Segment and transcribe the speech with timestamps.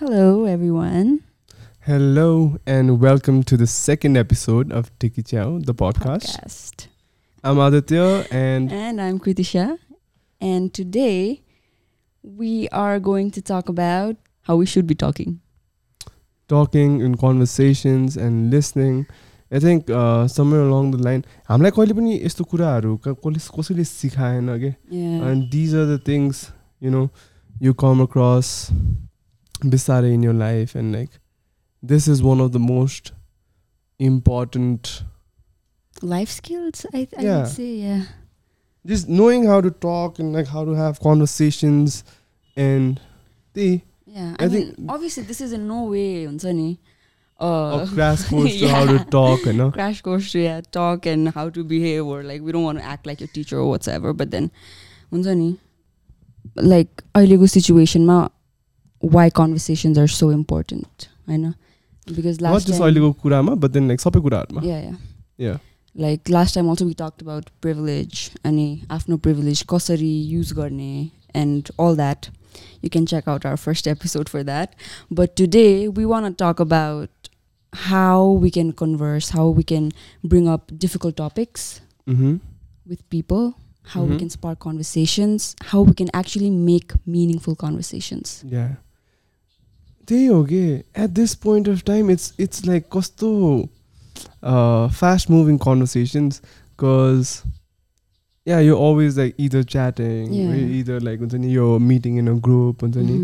[0.00, 1.20] Hello, everyone.
[1.80, 6.36] Hello and welcome to the second episode of Tiki Chow, the podcast.
[6.36, 6.86] Podcast.
[7.44, 9.78] I'm Aditya and And I'm Kritisha.
[10.40, 11.42] And today
[12.22, 15.40] we are going to talk about how we should be talking.
[16.48, 19.06] talking in conversations and listening.
[19.50, 23.84] I think uh, somewhere along the line, हामीलाई कहिले पनि यस्तो कुराहरू क- कसले कसैले
[23.90, 25.26] सिकाएन कि Yeah.
[25.30, 27.10] and these are the things you know
[27.60, 28.00] you come
[29.60, 31.10] across बिस्तारै in your life and like
[31.82, 33.12] this is one of the most
[33.98, 35.02] important
[36.02, 37.36] Life skills, I, I Yeah.
[37.38, 38.02] would say, yeah.
[38.84, 42.04] just knowing how to talk and like how to have conversations
[42.56, 43.00] and
[43.54, 44.34] the Yeah.
[44.38, 46.78] I I, think- mean, obviously, this is in no way, हुन्छ नि,
[47.40, 49.04] uh, a crash course to how to Yeah.
[49.04, 52.52] talk you know crash course to yeah, talk and how to behave or like we
[52.52, 54.50] don't want to act like your teacher or whatsoever but then
[55.12, 55.56] हुन्छ नि
[56.74, 58.16] like अहिलेको सिचुएसनमा
[59.14, 61.54] why conversations are so important होइन
[62.18, 64.96] because not last just time अहिलेको कुरामा but then like सबै कुराहरूमा yeah yeah
[65.46, 65.58] yeah
[66.06, 71.10] like last time also we talked about privilege अनि आफ्नो privilege कसरी use गर्ने
[71.42, 72.28] and all that
[72.82, 74.74] you can check out our first episode for that
[75.20, 77.30] but today we want to talk about
[77.88, 79.90] how we can converse how we can
[80.34, 81.66] bring up difficult topics
[82.06, 82.36] mm-hmm.
[82.92, 83.44] with people
[83.94, 84.18] how we Mhm.
[84.22, 88.70] can spark conversations how we can actually make meaningful conversations yeah
[90.07, 90.59] त्यही हो कि
[90.97, 93.29] at this point of time it's it's like कस्तो
[94.99, 97.41] fast moving conversations because
[98.47, 100.33] yeah yo always like either chatting.
[100.79, 103.17] Either like हुन्छ नि यो meeting in a group हुन्छ नि.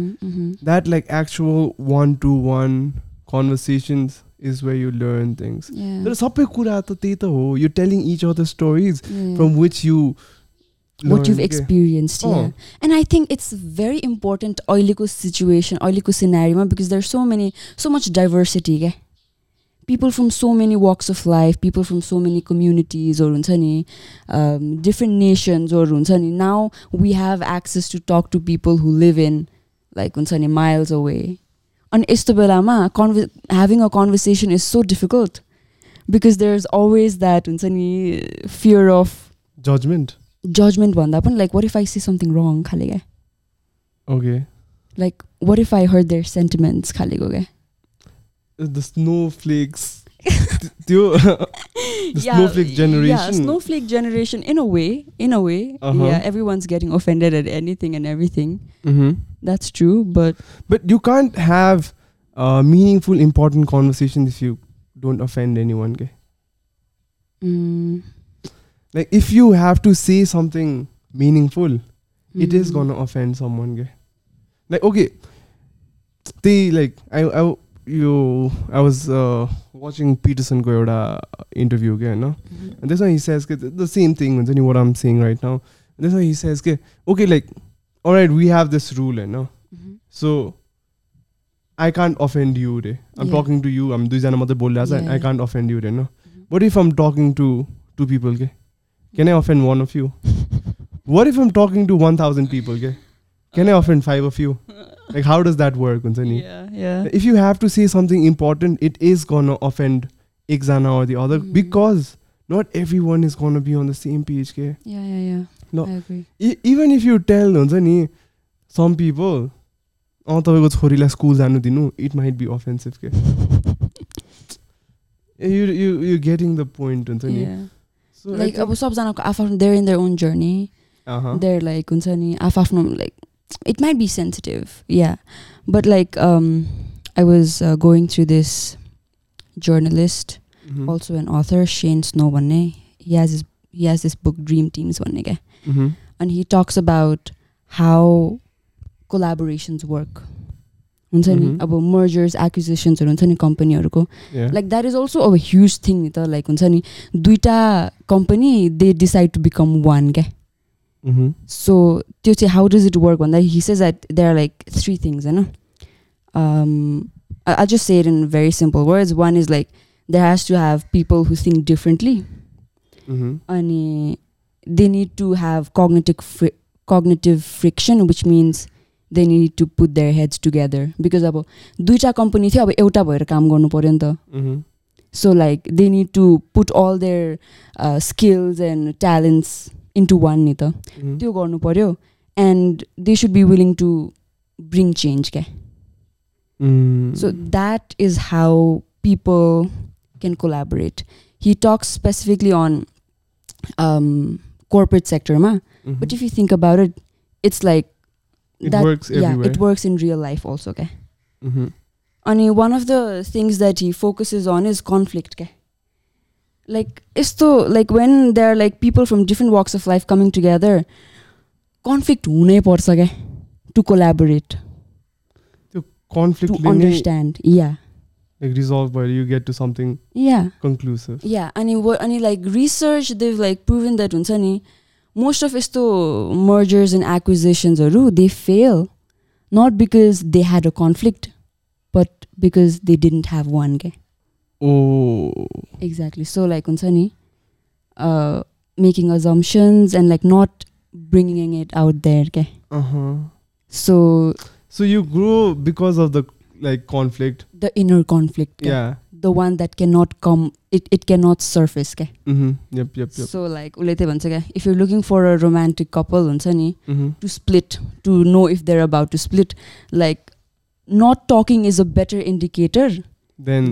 [0.63, 2.79] That like actual one to one
[3.33, 5.69] conversations is way you learn things.
[6.05, 9.01] तर सबै कुरा त त्यही त हो you telling each other stories.
[9.37, 10.13] From which you
[11.03, 12.41] what you've experienced oh.
[12.41, 12.49] yeah.
[12.81, 17.89] And i think it's very important oiliko situation oiliko scenario because there's so many so
[17.89, 18.91] much diversity yeah?
[19.85, 23.31] people from so many walks of life people from so many communities or
[24.29, 25.85] um, different nations or
[26.37, 29.47] now we have access to talk to people who live in
[29.97, 30.15] like
[30.47, 31.39] miles away.
[31.91, 32.05] And
[32.89, 35.41] conver- having a conversation is so difficult
[36.09, 37.47] because there's always that
[38.47, 40.15] fear of judgment
[40.58, 43.00] judgment भन्दा पनि like what if I say something wrong खाले क्या
[44.16, 44.38] okay
[45.02, 47.44] like what if I hurt their sentiments खालेको क्या
[48.78, 49.84] the snowflakes
[50.88, 54.90] त्यो the snowflake yeah generation snowflake generation in a way
[55.26, 55.60] in a way
[55.90, 56.04] Uh-huh.
[56.10, 58.52] yeah everyone's getting offended at anything and everything
[58.92, 59.16] Mhm.
[59.50, 60.42] that's true but
[60.74, 61.88] but you can't have
[62.36, 64.52] uh, meaningful important conversations if you
[65.06, 66.10] don't offend anyone okay?
[67.42, 68.02] mm,
[68.93, 72.41] like if you have to say something meaningful mm-hmm.
[72.41, 72.75] it is hmm.
[72.75, 73.89] gonna offend someone
[74.69, 75.09] like okay
[76.43, 77.53] they like i i
[77.85, 81.19] you i was uh, watching peterson goyoda
[81.55, 82.35] interview again no?
[82.53, 82.81] Mm-hmm.
[82.81, 85.61] and this one he says the same thing with what i'm saying right now
[85.97, 86.61] this one he says
[87.07, 87.45] okay like
[88.03, 89.95] all right we have this rule eh, no mm-hmm.
[90.09, 90.53] so
[91.79, 92.81] I can't offend you.
[92.81, 92.97] Re.
[93.19, 93.33] I'm yeah.
[93.33, 93.93] talking to you.
[93.93, 95.79] I'm doing another bold as I can't offend you.
[95.79, 96.07] Re, no?
[96.49, 98.35] What if I'm talking to two people?
[98.35, 98.49] Ke?
[99.18, 100.10] can I offend one of you
[101.16, 102.94] what if I'm talking to 1000 people के
[103.54, 104.56] can I offend five of you
[105.14, 108.26] like how does that work हुन्छ नि yeah yeah if you have to say something
[108.32, 110.06] important it is gonna offend
[110.48, 111.50] एकजना or the other Mhm.
[111.58, 112.12] because
[112.54, 115.42] not everyone is gonna be on the same page के yeah yeah yeah
[115.76, 115.84] No.
[115.90, 117.96] I agree E- even if you tell हुन्छ नि
[118.78, 119.38] some people
[120.32, 123.08] अँ तपाईँको छोरीलाई school जानु दिनु it might be offensive के
[125.40, 127.46] you you you getting the point हुन्छ नि
[128.25, 130.69] like अब सबजनाको आफआफ्नो there in their own journey
[131.07, 133.13] there like हुन्छ नि आफ आफ्नो like
[133.67, 135.15] it might be sensitive yeah
[135.69, 138.53] but like I was going through this
[139.59, 140.39] journalist
[140.89, 145.21] also an author Shane Snow भन्ने he has is he this book Dream Teams भन्ने
[145.21, 147.29] क्या अनि he talks about
[147.71, 148.09] how
[149.09, 150.23] collaborations work
[151.12, 151.58] हुन्छ नि Mhm.
[151.62, 154.52] अब mergers एक्विजिसन्सहरू हुन्छ नि कम्पनीहरूको Yeah.
[154.54, 156.82] Like that is also अब ह्युज थिङ नि त लाइक हुन्छ नि
[157.16, 157.56] दुइटा
[158.08, 160.24] company they decide to become one क्या
[161.04, 161.32] Mhm.
[161.50, 161.74] सो
[162.24, 165.26] त्यो चाहिँ हाउ डज इट वर्क भन्दा हि says that they are like three things
[165.26, 165.44] होइन
[167.46, 169.68] I just say it in very simple words one is like
[170.08, 172.14] there has to have people who think differently
[173.10, 173.38] Mhm.
[173.48, 174.16] अनि
[174.66, 176.50] they need to have cognitive free
[176.88, 178.66] cognitive friction which means
[179.12, 181.44] they need to put their heads together because अब
[181.80, 184.62] दुइटा company थियो अब एउटा भएर काम गर्नु पऱ्यो नि त Mhm.
[185.14, 186.22] So like they need to
[186.58, 187.38] put all their
[187.86, 189.50] uh, skills and talents
[190.02, 191.18] into one नि त Mhm.
[191.18, 191.88] त्यो गर्नु पर्यो
[192.36, 193.90] and they should be willing to
[194.76, 195.44] bring change क्या
[196.60, 197.16] Mm.
[197.20, 199.68] So that is how people
[200.20, 201.02] can collaborate.
[201.38, 202.76] He talks specifically on
[203.84, 204.38] um,
[204.70, 205.50] corporate sector, ma.
[205.54, 205.96] Mhm.
[206.02, 206.78] But if you think about
[208.60, 208.84] it, it's like it that.
[208.84, 209.50] works yeah, everywhere.
[209.50, 210.70] it works in real life also.
[210.70, 210.88] Okay.
[211.44, 211.72] Mhm.
[212.26, 215.34] अनि one of the things that he focuses on is conflict.
[215.38, 215.50] Okay.
[216.68, 217.46] Like यस्तो
[217.76, 220.74] like when there are like people from different walks of life coming together,
[221.88, 223.08] conflict हुनै पर्छ क्या
[223.74, 224.56] to collaborate,
[226.14, 227.38] Conflict to ले नै, understand.
[227.42, 227.74] Yeah.
[228.44, 229.90] like resolve by you get to something
[230.20, 230.46] Yeah.
[230.62, 231.20] conclusive.
[231.32, 234.50] Yeah, अनि wo- अनि like research they've like proven that हुन्छ नि
[235.16, 235.82] most of यस्तो
[236.50, 238.78] mergers and acquisitionsहरू they fail
[239.52, 241.28] not because they had a conflict
[241.94, 243.92] but because they didn't have one के
[244.60, 245.46] Oh.
[245.82, 247.04] exactly so like हुन्छ नि
[247.96, 248.42] uh,
[248.86, 250.64] making assumptions and like not
[251.14, 252.44] bringing it out there के
[252.78, 253.14] Uh huh.
[253.70, 253.96] so
[254.76, 256.22] So you grow because of the
[256.66, 258.54] like conflict.
[259.23, 263.95] The one that can not come it it can not surface क्या so like उसले
[263.95, 268.23] त्यही भन्छ क्या if you looking for a romantic couple हुन्छ नि to split to
[268.25, 269.53] know if they're about to split
[269.95, 270.31] like
[270.89, 273.03] not talking is a better indicator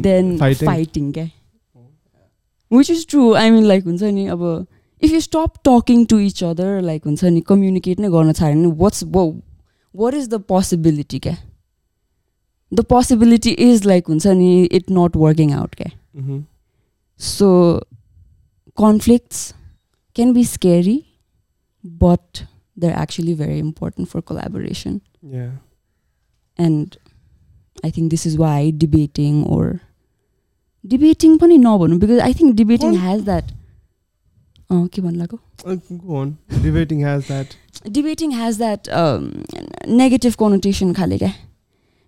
[0.07, 1.29] than fighting क्या
[2.71, 4.45] which is true I mean like हुन्छ नि अब
[5.01, 8.75] if you stop talking to each other like हुन्छ नि communicate नै गर्न छाड्यो भने
[8.77, 9.03] what's
[9.95, 11.35] what is the possibility क्या
[12.75, 15.91] द पोसिबिलिटी इज लाइक हुन्छ नि इट नट वर्किङ आउट क्या
[17.19, 17.49] so
[18.77, 19.53] conflicts
[20.15, 21.01] can be scary
[22.03, 22.45] but
[22.77, 24.99] they are actually very important for collaboration
[26.59, 26.95] and
[27.85, 29.77] I think this is why debating or
[30.83, 33.51] debating पनि नभनौँ because I think debating has that
[34.93, 35.37] के भन्नुको
[37.89, 38.89] debating has that
[39.93, 41.33] negative connotation खाले क्या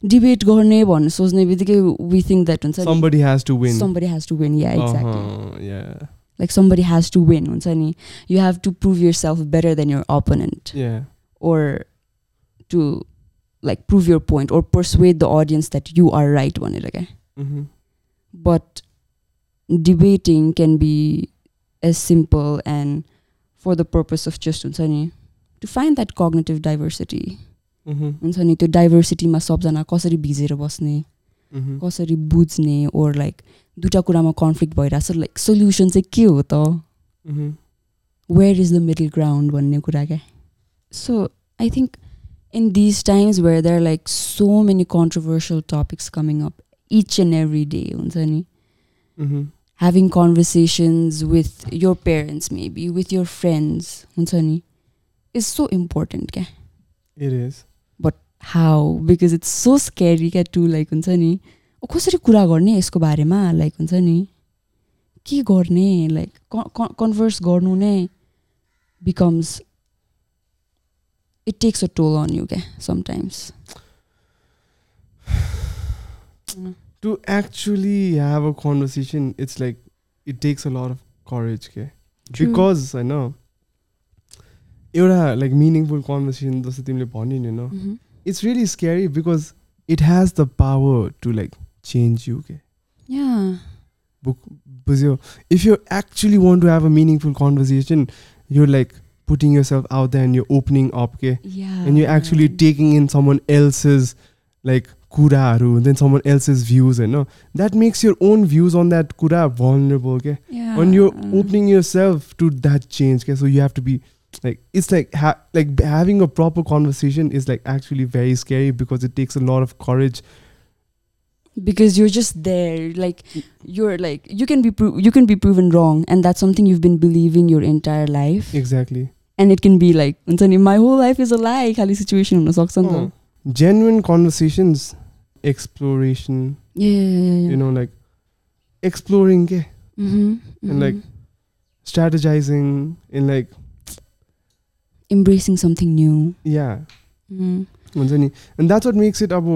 [0.02, 1.78] debate गर्ने भन्नु सोच्ने बित्तिकै
[2.12, 3.76] we think that हुन्छ Somebody has to win.
[3.82, 5.60] somebody has to win yeah exactly Uh-huh.
[5.68, 6.08] Yeah.
[6.42, 7.94] like somebody has to win हुन्छ नि
[8.34, 10.98] you have to prove yourself better than your opponent Yeah.
[11.40, 11.58] or
[12.74, 12.86] to
[13.70, 17.04] like prove your point or persuade the audience that you are right भनेर क्या
[17.42, 17.62] Mm-hmm.
[18.48, 18.82] but
[19.68, 21.28] debating can be
[21.82, 23.04] as simple and
[23.56, 25.00] for the purpose of just हुन्छ नि
[25.62, 27.45] to find that cognitive diversity Mm-hmm.
[27.87, 31.03] हुन्छ नि त्यो डाइभर्सिटीमा सबजना कसरी भिजेर बस्ने
[31.53, 31.75] Mm-hmm.
[31.83, 33.41] कसरी बुझ्ने ओर लाइक
[33.77, 37.51] दुइटा कुरामा कन्फ्लिक्ट भइरहेछ लाइक सोल्युसन चाहिँ के हो त Mm-hmm.
[38.29, 40.19] Where is the middle ground भन्ने कुरा क्या
[40.93, 41.23] so
[41.59, 41.95] I think
[42.53, 46.53] in these times where there like so many controversial topics coming up
[46.91, 48.43] each and every day हुन्छ नि
[49.17, 49.45] Mm-hmm.
[49.81, 54.61] having conversations with your parents maybe with your friends हुन्छ नि
[55.35, 56.45] is so important क्या
[57.17, 57.63] It is.
[58.47, 61.39] How because it's so scary क्या to like हुन्छ नि?
[61.83, 63.39] कसरी कुरा गर्ने यसको बारेमा?
[63.51, 64.27] लाइक हुन्छ नि?
[65.25, 66.07] के गर्ने?
[66.07, 66.31] लाइक
[66.99, 68.07] कन्भर्स गर्नु नै
[69.01, 69.61] becomes
[71.47, 73.51] it takes a toll on you क्या sometimes
[77.03, 79.83] to actually have a conversation it's like
[80.27, 81.83] it takes a lot of courage के.
[81.83, 83.11] बिकज होइन
[84.93, 87.95] एउटा लाइक मिनिङफुल कन्भर्सेसन जस्तो तिमीले भन्यो नि होइन mm-hmm.
[88.27, 89.53] it's really scary because
[89.87, 92.61] it has the power to like change you okay?
[93.05, 93.55] Yeah.
[94.21, 95.19] Because
[95.49, 98.09] if you actually want to have a meaningful conversation
[98.49, 98.93] you're like
[99.25, 101.39] putting yourself out there and you're opening up okay?
[101.43, 101.85] Yeah.
[101.85, 104.15] And you're actually taking in someone else's
[104.63, 107.27] like kuraharu and then someone else's views and you know?
[107.55, 110.37] that makes your own views on that kura vulnerable okay?
[110.49, 110.75] Yeah.
[110.75, 113.35] when you're opening yourself to that change okay?
[113.35, 114.01] So you have to be
[114.44, 118.70] like it's like ha- like b- having a proper conversation is like actually very scary
[118.84, 120.22] because it takes a lot of courage
[121.64, 123.22] because you're just there like
[123.62, 126.80] you're like you can be pro- you can be proven wrong and that's something you've
[126.80, 130.96] been believing your entire life exactly and it can be like हुन्छ नि my whole
[131.02, 133.04] life is a lie खाली situation हुन सक्छ नि Oh.
[133.10, 134.82] त genuine conversations
[135.50, 136.40] exploration
[136.82, 137.50] yeah, yeah, yeah, yeah.
[137.52, 137.92] you know like
[138.90, 139.62] exploring okay,
[140.02, 140.28] Mhm,
[140.70, 141.02] and, like, mhm.
[141.90, 142.68] strategizing
[143.20, 143.48] in like
[145.10, 146.78] embracing something new yeah
[147.30, 147.66] Mhm.
[147.96, 149.48] हुन्छ नि and that's what makes it अब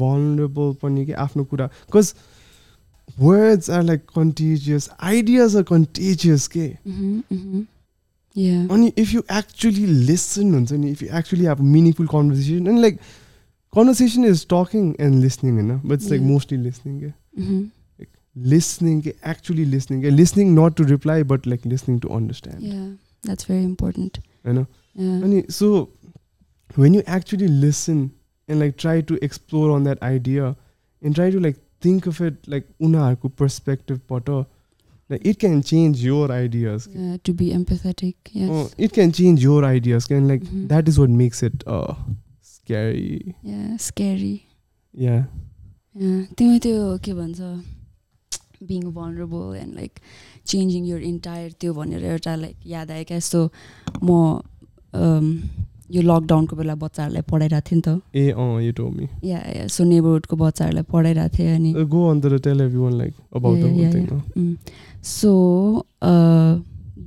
[0.00, 2.14] vulnerable पनि के आफ्नो कुरा because
[3.18, 7.66] words are like contagious ideas are contagious के Mhm, mhm.
[8.44, 12.66] yeah अनि if you actually listen हुन्छ नि if you actually have a meaningful conversation
[12.72, 12.98] and like
[13.78, 16.32] conversation is talking and listening होइन but it's like Yeah.
[16.32, 17.62] mostly listening के Mhm.
[18.54, 22.86] listening के actually listening के listening not to reply but like listening to understand yeah
[23.28, 23.62] that's very
[24.38, 24.64] important होइन
[25.04, 25.68] yeah अनि so
[26.82, 28.02] when you actually listen
[28.48, 30.50] and like try to explore on that idea
[31.02, 34.30] and try to like think of it like unaharko perspective बाट
[35.12, 38.14] like it can change your ideas Yeah, to be empathetic.
[38.42, 38.50] Yes.
[38.50, 40.62] Oh, it can change your ideas and like Mhm.
[40.70, 41.94] that is what makes it uh
[42.52, 44.34] scary Yeah, scary.
[45.06, 45.24] yeah
[46.02, 47.40] Yeah, तिमी त्यो के भन्छ
[48.70, 50.00] being vulnerable and like
[50.51, 53.41] changing your entire त्यो भनेर एउटा like याद आयो क्या यस्तो
[54.03, 54.09] म
[54.93, 55.25] um,
[55.91, 60.85] यो लकडाउनको बेला बच्चाहरूलाई पढाइरहेको थिएँ नि त told me या या सो नेबरहुडको बच्चाहरूलाई
[60.91, 64.05] पढाइरहेको थिएँ अनि go on to tell everyone like about Yeah, the whole yeah, thing
[64.05, 64.13] yeah.
[64.13, 64.21] no?
[64.37, 64.55] Mm.
[65.03, 65.31] So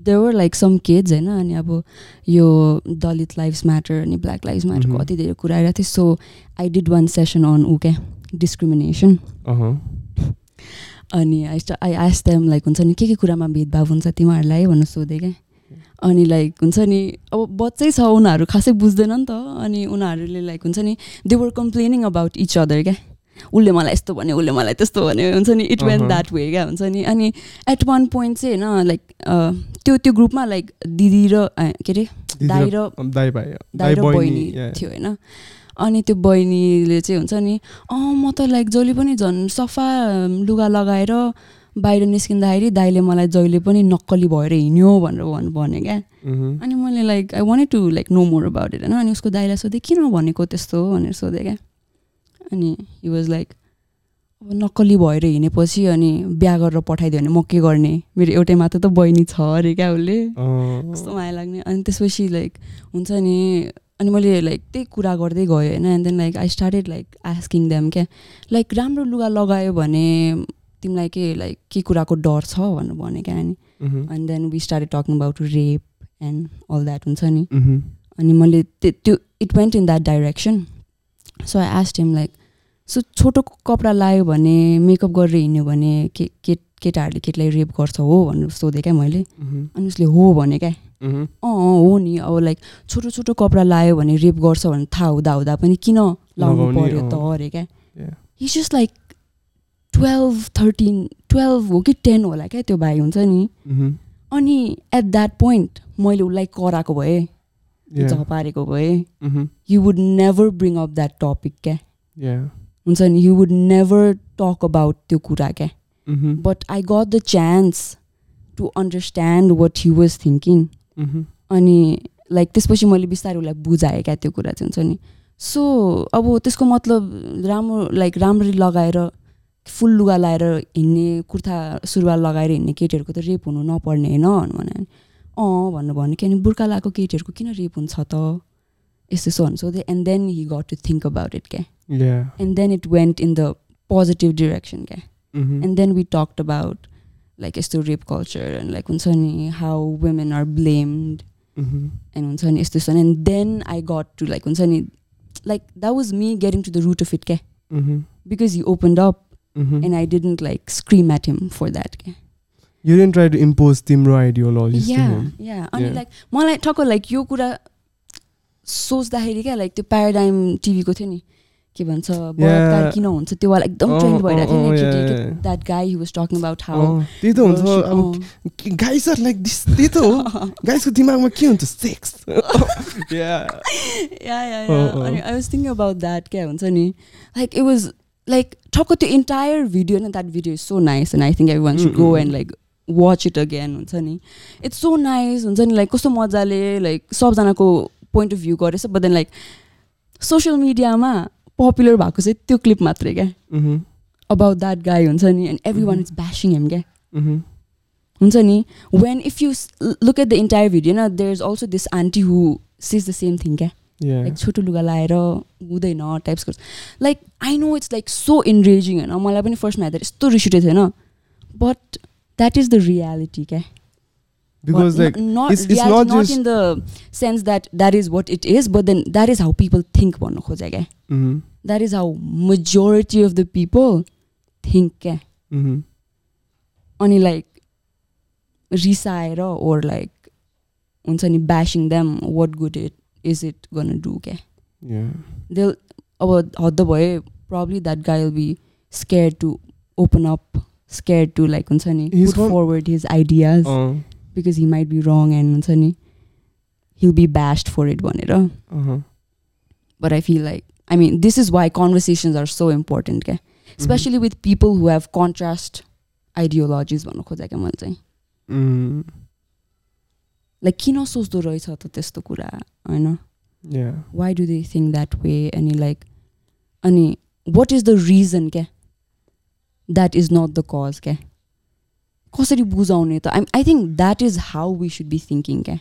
[0.05, 1.83] there were like some kids होइन अनि अब
[2.29, 2.47] यो
[3.05, 5.01] दलित लाइफ्स म्याटर अनि ब्ल्याक लाइफ्स म्याटरको Mhm.
[5.03, 6.19] अति धेरै कुरा आइरहेको थियो सो
[6.61, 7.95] आई डिड वान सेसन अन ऊ क्या
[8.35, 9.17] डिस्क्रिमिनेसन
[11.13, 14.67] अनि I I ask them like हुन्छ नि के के कुरामा भेदभाव हुन्छ तिमीहरूलाई?
[14.67, 15.33] भनेर सोधेँ क्या
[16.03, 17.01] अनि लाइक हुन्छ नि
[17.33, 19.31] अब बच्चै छ उनीहरू खासै बुझ्दैन नि त।
[19.63, 22.97] अनि उनीहरूले लाइक हुन्छ नि they were complaining about each other क्या
[23.53, 26.65] उसले मलाई यस्तो भन्यो उसले मलाई त्यस्तो भन्यो। हुन्छ नि इट वेन। द्याट वे क्या
[26.65, 27.33] हुन्छ नि। अनि
[27.71, 29.03] एट वान पोइन्ट चाहिँ होइन लाइक
[29.85, 32.05] त्यो त्यो ग्रुपमा लाइक दिदी र के अरे
[32.43, 32.89] दाइ र
[33.97, 34.47] र बहिनी.
[34.77, 35.17] थियो होइन।
[35.77, 37.61] अनि त्यो बहिनीले चाहिँ हुन्छ नि
[37.91, 39.87] अँ म त लाइक जहिले पनि झन् सफा
[40.47, 41.13] लुगा लगाएर
[41.73, 45.97] बाहिर निस्किँदाखेरि दाइले मलाई जहिले पनि नक्कली भएर हिँड्यो भनेर भन् भने क्या.
[46.63, 48.93] अनि मैले like I wanted to like know more about it होइन?
[48.93, 50.79] अनि उसको दाइलाई सोधेँ किन भनेको त्यस्तो?
[50.93, 51.57] भनेर सोधेँ क्या।
[52.53, 53.49] अनि हि वाज लाइक
[54.43, 57.93] अब नक्कली भएर हिँडेपछि अनि बिहा गरेर पठाइदियो भने म के गर्ने?
[58.19, 62.53] मेरो एउटै मात्र त बहिनी छ अरे क्या उसले। कस्तो माया लाग्ने। अनि त्यसपछि लाइक
[62.95, 63.37] हुन्छ नि
[64.03, 67.69] अनि मैले लाइक त्यही कुरा गर्दै गएँ होइन and then like I started like asking
[67.69, 68.05] them क्या
[68.53, 70.05] लाइक राम्रो लुगा लगायो भने
[70.83, 73.55] तिमीलाई के लाइक के कुराको डर छ भनेर भने क्या अनि.
[74.11, 75.83] अनि then we started talking about rape
[76.23, 77.81] and all that हुन्छ नि Mhm.
[78.19, 80.65] अनि मैले त्यो त्यो it went in that direction
[81.47, 82.31] so I asked him like
[82.89, 86.29] so छोटो कपडा लायो भने मेकअप गरेर हिँड्यो भने के
[86.83, 89.69] केटाहरूले केटीलाई रेप गर्छ हो भनेर सोधेँ क्या मैले Mhm.
[89.77, 90.73] अनि उसले हो भने क्या.
[91.03, 95.33] अँ हो नि अब लाइक छोटो छोटो कपडा लायो भने रेप गर्छ भने थाहा हुँदा
[95.33, 95.99] हुँदा पनि किन
[96.39, 98.15] लाउनु पर्यो त। अरे क्या Yeah.
[98.41, 98.91] He just like
[99.95, 103.93] twelve thirteen twelve हो कि टेन होला क्या त्यो भाइ हुन्छ नि Mhm.
[104.33, 104.57] अनि
[104.95, 107.27] एट द्याट पोइन्ट मैले उसलाई कराएको भएँ.
[108.09, 109.05] झपारेको भएँ.
[109.71, 111.79] You would never bring up that topic क्या.
[112.87, 115.69] हुन्छ नि you would never talk about त्यो कुरा क्या.
[116.43, 117.97] But I got the chance
[118.57, 120.67] to understand what he was thinking.
[120.99, 121.77] अनि
[122.33, 124.99] लाइक त्यसपछि मैले बिस्तारै उसलाई बुझाएँ क्या त्यो कुरा चाहिँ हुन्छ नि।
[125.41, 125.63] सो
[126.15, 127.03] अब त्यसको मतलब
[127.47, 128.99] राम्रो लाइक राम्ररी लगाएर
[129.67, 130.43] फुल लुगा लाएर
[130.77, 131.57] हिँड्ने कुर्ता
[131.87, 134.27] सुरुवाल लगाएर हिँड्ने केटीहरूको त रेप हुनु नपर्ने होइन?
[134.59, 134.77] भने
[135.39, 138.41] अँ भन्नु भन्यो कि अनि बुर्खा लगाएको केटीहरूको किन रेप हुन्छ त?
[139.11, 141.63] यस्तो यस्तो भन्नु सोधेँ and then he got to think about it क्या.
[142.41, 143.55] And then it went in the
[143.91, 145.01] positive direction क्या.
[145.37, 146.87] And then we talked about
[147.42, 151.22] like यस्तो रेप कल्चर एन्ड लाइक हुन्छ नि how women are blamed
[151.58, 151.90] Mhm.
[152.16, 154.86] End हुन्छ नि यस्तो यस्तो and then I got to like हुन्छ नि
[155.48, 157.38] like that was me getting to the root of it क्या
[157.72, 158.04] Mhm.
[158.28, 159.24] Because he opened up
[159.56, 159.84] Mhm.
[159.86, 162.14] And I didn't like scream at him for that क्या
[162.86, 165.24] You didn't try to impose तिम्रो ideologies to या him.
[165.42, 165.96] या अनि Yeah.
[165.96, 167.48] Like मलाई ठक्क like यो कुरा
[168.68, 171.22] सोच्दाखेरि क्या like त्यो प्याराडाइम टिभीको थियो नि
[171.77, 173.35] के भन्छ बलात्कार किन हुन्छ?
[173.35, 175.43] त्यो वाला एकदम ट्रेन्ड भइरहेको अँ, थियो.
[175.43, 177.61] That guy he was talking about how त्यही त हुन्छ।
[177.93, 180.13] अब गाइस आर लाइक दिस त्यही त हो।
[180.67, 181.65] गाइसको दिमागमा के हुन्छ?
[181.65, 182.15] Sex
[183.13, 184.61] yeah yeah.
[184.69, 186.87] अनि I was thinking about that क्या हुन्छ नि?
[187.39, 187.89] लाइक इट वाज
[188.29, 191.65] लाइक ठक्क त्यो इन्टायर भिडियो न that video is so nice and I think every
[191.65, 192.53] one should go and like
[192.89, 194.19] watch it again हुन्छ नि?
[194.65, 195.75] It's so nice हुन्छ नि?
[195.75, 197.67] लाइक कस्तो मजाले लाइक सबजनाको
[198.13, 199.29] पोइन्ट अफ भ्यू गरेछ बट देन लाइक
[200.21, 201.13] सोसियल मिडियामा
[201.59, 203.27] पपुलर भएको चाहिँ त्यो क्लिप मात्रै क्या.
[204.31, 206.83] अबाउट द्याट गाई हुन्छ नि and every one is bashing him क्या.
[208.21, 211.87] हुन्छ नि when if you look at the entire video न there is also this
[211.95, 213.71] aunty who says the same thing क्या.
[214.03, 216.53] लाइक छोटो लुगा लाएर हुँदैन टाइप्सको
[217.03, 219.13] like I know it's like so enraging होइन?
[219.23, 220.81] मलाई पनि फर्स्टमा हेर्दा यस्तो रिस उठेको थिएन
[221.59, 221.99] but
[222.39, 223.63] that is the reality क्या?
[224.65, 228.69] because like not, it's, not just in the sense that that is what it is
[228.69, 230.19] but then that is how people think
[231.09, 231.41] mm -hmm.
[231.65, 234.05] that is how majority of the people
[234.63, 235.19] think mm
[235.51, 235.83] -hmm.
[237.01, 237.47] only like
[239.59, 240.13] or like
[241.05, 242.77] when bashing them what good
[243.23, 244.21] is it gonna do
[244.81, 245.09] yeah
[245.51, 245.75] they'll
[246.21, 248.59] about the boy probably that guy will be
[248.91, 249.59] scared to
[249.99, 253.67] open up scared to like put forward his ideas.
[254.35, 255.95] Because he might be wrong and हुन्छ नि
[257.03, 258.37] he'll be bashed for it भनेर.
[260.01, 263.39] But I feel like I mean, this is why conversations are so important, okay?
[263.79, 265.79] Especially with people who have contrast
[266.37, 267.97] ideologies भन्नु खोजेको मैले चाहिँ
[270.63, 272.49] like किन सोच्दो रहेछ त त्यस्तो कुरा
[272.89, 273.07] होइन
[273.65, 273.95] yeah.
[274.15, 276.05] Why do they think that way अनि लाइक
[276.85, 277.05] अनि
[277.47, 278.67] वाट इज द रिजन क्या
[279.89, 281.17] that is not the cause क्या
[282.35, 283.29] कसरी बुझाउने त?
[283.29, 285.79] I I think that is how we should be thinking क्या?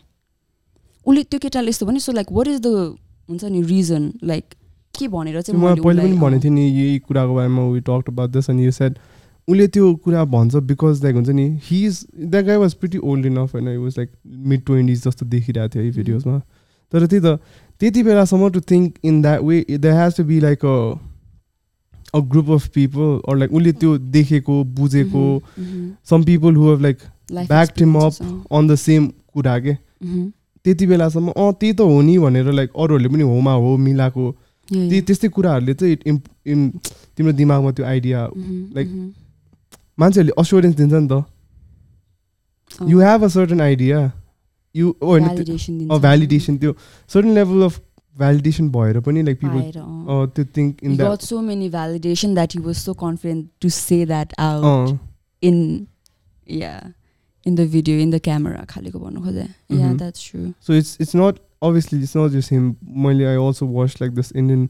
[1.05, 2.67] उसले त्यो केटाले यस्तो भने so like what is the
[3.29, 4.53] हुन्छ नि रिजन लाइक
[4.93, 8.29] के भनेर चाहिँ मैले पहिले पनि भनेको थिएँ नि यही कुराको बारेमा वी टक अबाउट
[8.29, 8.97] दिस अनि यु सेड
[9.47, 13.25] उसले त्यो कुरा भन्छ बिकज लाइक हुन्छ नि he is that guy was pretty old
[13.25, 14.11] enough होइन वाज लाइक
[14.51, 16.39] मिड ट्वेन्टिज जस्तो देखिरहेको थियो है भिडियोजमा
[16.93, 17.39] तर त्यही त
[17.81, 20.77] त्यति बेलासम्म to think in that way that has to be like a
[22.13, 25.43] a group of people or like उसले त्यो देखेको बुझेको.
[26.09, 26.97] Some people who have like
[27.31, 28.43] Life backed him experiences, अँ.
[28.51, 30.31] अन द सेम कुरा के Mhm.
[30.63, 34.35] त्यति बेलासम्म अँ त्यही त हो नि भनेर लाइक अरूहरूले पनि होमा हो मिलाएको.
[34.71, 36.71] त्यस्तै कुराहरूले चाहिँ इम् इम्
[37.17, 39.09] तिम्रो दिमागमा त्यो आइडिया Mhm, like, mhm.
[39.99, 41.23] मान्छेहरूले अस्योरेन्स दिन्छ नि त.
[42.89, 44.11] You have a certain idea
[44.75, 45.27] you होइन।
[45.99, 46.75] भ्यालिडेसन त्यो
[47.13, 47.81] सर्टन लेभल अफ
[48.23, 49.61] भ्यालिडेसन भएर पनि लाइक पिपल.
[50.35, 54.01] त्यो think in that got so many validation that he was so confident to say
[54.15, 54.97] that out
[55.41, 55.61] in
[56.47, 56.81] yeah
[57.45, 59.97] in the video in the camera खालेको भन्नु खोजे। Yeah Mhm.
[60.03, 60.47] that's true.
[60.67, 62.75] So it's it's not obviously it's not just him
[63.05, 64.69] मैले I also watch like this Indian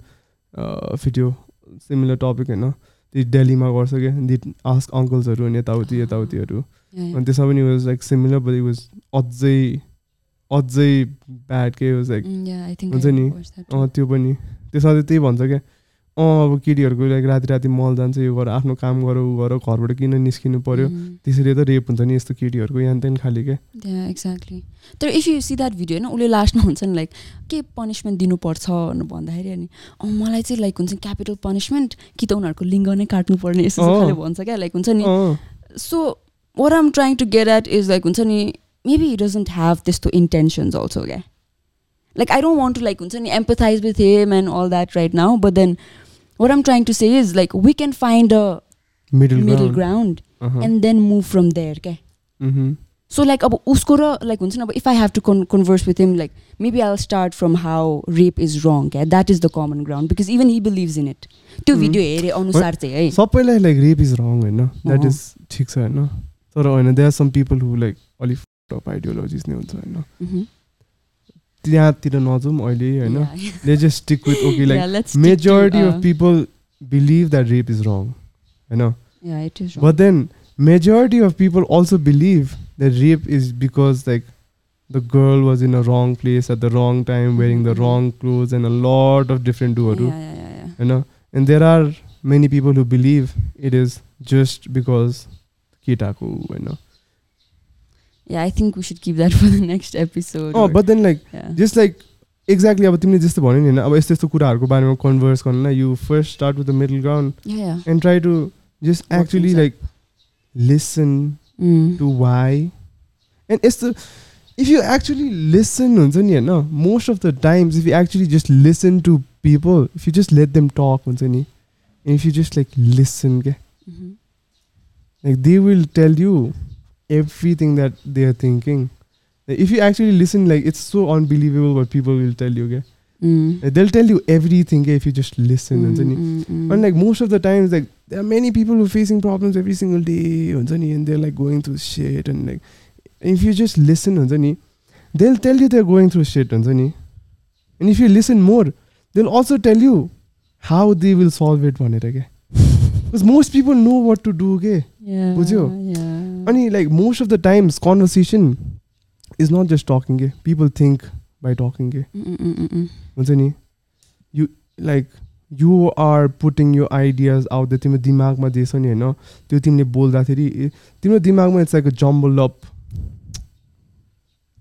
[1.04, 1.34] video
[1.88, 4.38] similar topic होइन त्यो दिल्लीमा गर्छ क्या दि
[4.74, 6.60] ask अङ्कल्सहरू अनि यताउति यताउतिहरू.
[6.94, 8.80] अनि त्यसमा पनि was like similar but it was
[9.20, 9.82] अझै
[10.52, 12.24] अझै ब्याड के लाइक
[12.84, 13.30] हुन्छ नि.
[13.74, 14.34] अँ त्यो पनि।
[14.72, 15.60] त्यसमा चाहिँ त्यही भन्छ क्या।
[16.18, 19.56] अँ अब केटीहरूको लाइक राति राति मल जान्छ यो गर आफ्नो काम गर ऊ गर
[19.58, 20.88] घरबाट किन निस्किनु पर्यो?
[20.88, 23.58] Mm, त्यसरी त रेप हुन्छ नि यस्तो केटीहरूको यहाँ त्यहाँ खालि क्या।
[24.12, 24.60] Exactly.
[25.02, 27.10] तर if you see that video होइन उसले लास्टमा हुन्छ नि लाइक
[27.50, 28.70] के पनिसमेन्ट दिनुपर्छ?
[28.70, 29.68] भनेर भन्दाखेरि अनि
[30.04, 34.14] अँ मलाई चाहिँ लाइक हुन्छ क्यापिटल पनिसमेन्ट कि त उनीहरूको लिङ्ग नै काट्नुपर्ने यस्तो। खाले
[34.14, 35.04] भन्छ क्या लाइक हुन्छ नि।
[35.78, 36.20] so
[36.58, 38.40] what i'm trying to get at is like हुन्छ नि
[38.85, 41.23] maybe he doesn't have त्यस्तो intentions also क्या
[42.17, 45.17] like i don't want to like हुन्छ नि empathize with him and all that right
[45.23, 45.75] now but then
[46.41, 48.45] what i'm trying to say is like we can find a
[49.13, 50.63] middle middle ground Uh-huh.
[50.65, 51.93] and then move from there क्या
[52.41, 52.73] Mm-hmm.
[53.13, 55.85] so like अब उसको र like हुन्छ नि अब if i have to con- converse
[55.91, 56.33] with him like
[56.65, 57.79] maybe i'll start from how
[58.19, 61.29] rape is wrong क्या that is the common ground because even he believes in it
[61.31, 61.81] त्यो Mm.
[61.85, 65.23] Video हेरे अनुसार चाहिँ है सबैलाई like rape is wrong होइन that uh. Is
[65.57, 66.07] ठिक छ होइन
[66.57, 67.97] तर होइन they are some people who like
[68.29, 68.39] अलिक
[68.71, 70.45] टप आइडियोलोजिज नै हुन्छ होइन Mhm.
[71.65, 73.67] त्यहाँतिर नजाउँ अहिले होइन Yeah, yeah.
[73.67, 76.47] ले just stick with okay Yeah, like let's stick to, majority uh, of people
[76.95, 78.07] believe that rape is wrong
[78.71, 78.81] होइन
[79.31, 79.85] yeah it is wrong.
[79.87, 80.23] But then
[80.71, 84.27] majority of people also believe that rape is because like
[84.97, 87.81] the girl was in a wrong place at the wrong time, wearing the Mhm.
[87.85, 90.75] wrong clothes, and a lot of different do yeah, yeah, yeah, yeah.
[90.83, 90.99] you know.
[91.33, 91.87] And there are
[92.35, 93.33] many people who believe
[93.71, 93.97] it is
[94.35, 95.19] just because
[95.89, 96.77] kitako, you know.
[98.32, 100.56] yeah, I think we should keep that for the next episode.
[100.56, 101.52] Oh, or, but then like yeah.
[101.56, 102.08] just like
[102.48, 105.94] exactly अब तिमीले जस्तो भन्यो नि होइन अब यस्तो यस्तो कुराहरूको बारेमा कन्भर्स गर्नुलाई you
[106.08, 108.32] first start with the middle ground and try to
[108.82, 109.76] just actually like
[110.56, 111.12] listen
[112.00, 112.58] to why
[113.50, 113.90] and यस्तो
[114.58, 116.50] इफ यु एक्चुली लिसन हुन्छ नि होइन
[116.82, 120.50] most of the times if you actually just listen to people if you just let
[120.50, 121.46] them talk हुन्छ नि
[122.06, 123.54] if you just like listen क्या
[125.24, 126.36] like they will tell you
[127.20, 128.90] everything that they are thinking.
[129.48, 132.66] If you actually listen, like it's so unbelievable what people will tell you.
[132.66, 132.84] Okay?
[133.22, 133.74] Mm.
[133.74, 135.84] They'll tell you everything if you just listen.
[135.84, 136.74] Mm, and, mm, mm.
[136.74, 139.56] and like most of the times, like there are many people who are facing problems
[139.58, 142.28] every single day, and they're like going through shit.
[142.28, 142.62] And like
[143.20, 144.16] if you just listen,
[145.14, 146.52] they'll tell you they're going through shit.
[146.52, 146.94] And
[147.80, 148.66] if you listen more,
[149.14, 150.10] they'll also tell you
[150.60, 151.78] how they will solve it.
[151.78, 154.56] Because most people know what to do.
[154.56, 154.86] Okay?
[155.00, 156.11] Yeah, yeah.
[156.48, 158.46] अनि like most of the times conversation
[159.40, 161.04] is not just talking के people think
[161.44, 162.02] by talking के.
[163.18, 163.52] हुन्छ नि
[164.34, 164.48] you
[164.80, 165.10] like
[165.52, 169.14] you are putting yo ideas out the तिम्रो दिमागमा जे छ नि होइन?
[169.50, 170.48] त्यो तिमीले बोल्दाखेरि
[171.04, 172.58] तिम्रो दिमागमा इट्स लाइक जम्बल अप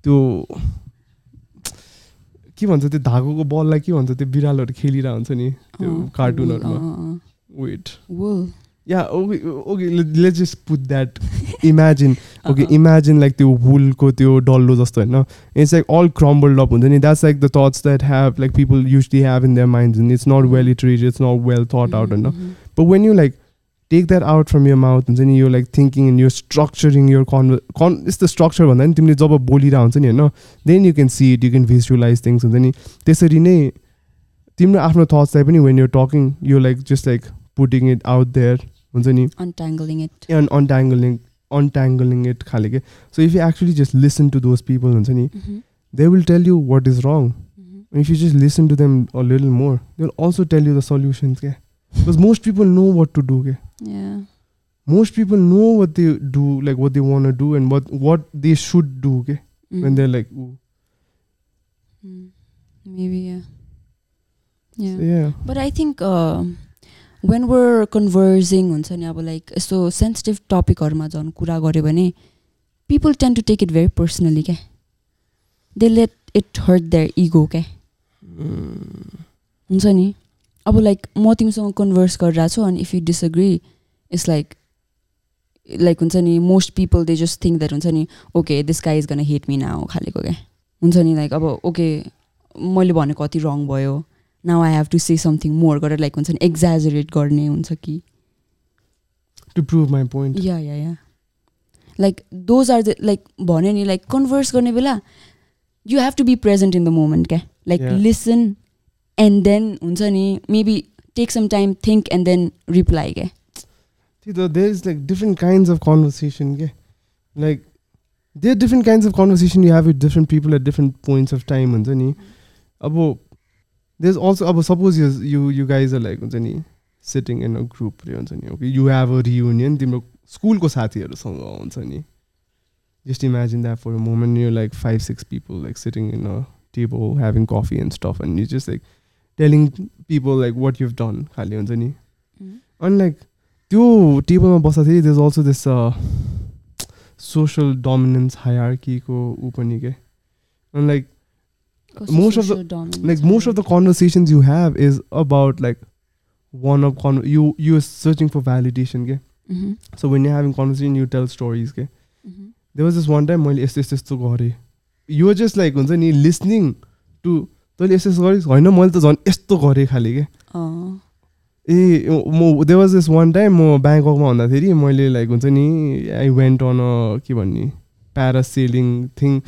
[0.04, 0.16] त्यो
[2.58, 6.78] के भन्छ त्यो धागोको बललाई के भन्छ त्यो बिरालोहरू खेलिरहेको हुन्छ नि त्यो कार्टुनहरूमा.
[7.60, 7.88] Wait.
[8.90, 9.88] Yeah okay okay
[10.22, 11.18] let just put that
[11.64, 12.16] imagine
[12.50, 15.24] okay imagine like त्यो वुलको त्यो डल्लो जस्तो होइन?
[15.56, 16.98] It's like all crumbled up हुन्छ नि?
[16.98, 20.50] That's like the thoughts that have like people usually have in their mind it's not
[20.54, 23.32] well iterated it's not well thought out होइन But when you like
[23.90, 27.24] take that out from your mouth and then you're like thinking and you're structuring your
[27.32, 27.48] con,
[27.80, 30.30] con it's the structure भन्दा नि तिमीले जब बोलिरहेको हुन्छ नि होइन?
[30.66, 32.70] Then you can see it you can visualise things हुन्छ नि?
[33.06, 33.56] त्यसरी नै
[34.58, 37.26] तिम्रो आफ्नो थट्सलाई पनि when you're talking you like just like
[37.56, 38.56] putting it out there
[38.93, 41.17] हुन्छ नि untangling it end अनट्याङ्गलिङ
[41.51, 42.79] untangling it खाले के
[43.15, 45.61] so if you actually just listen to those people हुन्छ नि Mhm,
[45.93, 47.99] they will tell you what is रङ mhm.
[48.01, 50.81] If you just listen to them a little more they will also tell you the
[50.91, 51.51] solutions क्या
[51.93, 53.55] because most people know what to do के
[53.91, 54.15] yeah
[54.87, 58.25] most people know what they do, like what they want to do and what what
[58.41, 59.13] they should do.
[59.21, 59.35] Okay,
[59.71, 59.95] when Mhm.
[59.99, 60.49] they're like, Ooh.
[62.03, 62.25] Mm.
[62.97, 63.41] maybe yeah
[64.77, 66.43] yeah So, yeah, But I think uh,
[67.22, 72.12] when we're conversing हुन्छ नि अब like यस्तो sensitive टपिकहरूमा झन् कुरा गऱ्यो भने
[72.90, 74.56] people tend to take it very personally क्या.
[75.76, 77.64] They let it hurt their ego क्या.
[79.70, 80.14] हुन्छ नि?
[80.66, 83.52] अब लाइक म तिमीसँग कन्भर्स गरिरहेको छु अनि if you disagree
[84.10, 84.54] it's like
[85.68, 88.06] like हुन्छ नि most people they just think that हुन्छ नि
[88.36, 90.34] okay this guy is gonna hate me now खालेको क्या.
[90.82, 91.86] हुन्छ नि लाइक अब ओके
[92.56, 94.02] मैले भनेको कति रङ भयो।
[94.44, 98.00] Now I have to say something more गरेर लाइक हुन्छ नि एक्जाजरेट गर्ने हुन्छ कि
[99.58, 100.38] to prove my point.
[100.44, 100.96] Yeah yeah yeah
[102.00, 105.00] like those are the like भन्यो नि लाइक कन्भर्स गर्ने बेला
[105.86, 107.82] you have to be present in the moment क्या लाइक.
[108.02, 108.54] लिसन
[109.18, 110.82] एन्ड देन हुन्छ नि maybe
[111.16, 113.28] take some time think and then reply क्या
[114.26, 116.48] See, though, there's like different kinds of conversation.
[116.54, 116.66] Okay,
[117.36, 117.60] like
[118.36, 121.46] there are different kinds of conversation you have with different people at different points of
[121.52, 121.70] time.
[121.74, 122.08] हुन्छ नि
[122.80, 122.98] अब
[123.99, 126.63] there's also अब suppose you you you guys are like हुन्छ नि
[127.13, 130.03] sitting in a group रे हुन्छ नि okay you have a reunion तिम्रो
[130.35, 132.03] स्कुलको साथीहरूसँग हुन्छ नि
[133.05, 136.37] just imagine that for a moment you're like five six people like sitting in a
[136.77, 138.81] table having coffee and stuff and you're just like
[139.39, 139.67] telling
[140.07, 141.93] people like what you've done खालि हुन्छ नि
[142.81, 143.19] अनि like
[143.71, 143.83] त्यो
[144.27, 145.63] टेबलमा बस्दाखेरि देज also this
[147.25, 151.07] social dominance हायर्कीको ऊ पनि के अनि like
[152.18, 152.56] Most of the-
[153.10, 155.78] like most of the conversations you have is about like
[156.54, 159.18] one of con you you're searching for validation okay
[159.50, 159.72] Mm-hmm.
[160.00, 161.88] so when you're having conversation you tell stories okay
[162.74, 164.52] there was this one time मैले यस्तो यस्तो यस्तो गरेँ
[165.08, 166.72] यो just like हुन्छ नि listening
[167.24, 167.38] to
[167.80, 170.26] तैँले यस्तो यस्तो होइन मैले त झन् यस्तो गरेँ खालि के
[171.68, 175.66] ए म they was this one time म ब्याङ्ककमा हुँदाखेरि मैले लाइक हुन्छ नि
[176.20, 176.78] आई वेन्ट अन
[177.26, 177.70] के भन्ने
[178.15, 178.85] प्यारासेलिङ
[179.21, 179.39] थिङ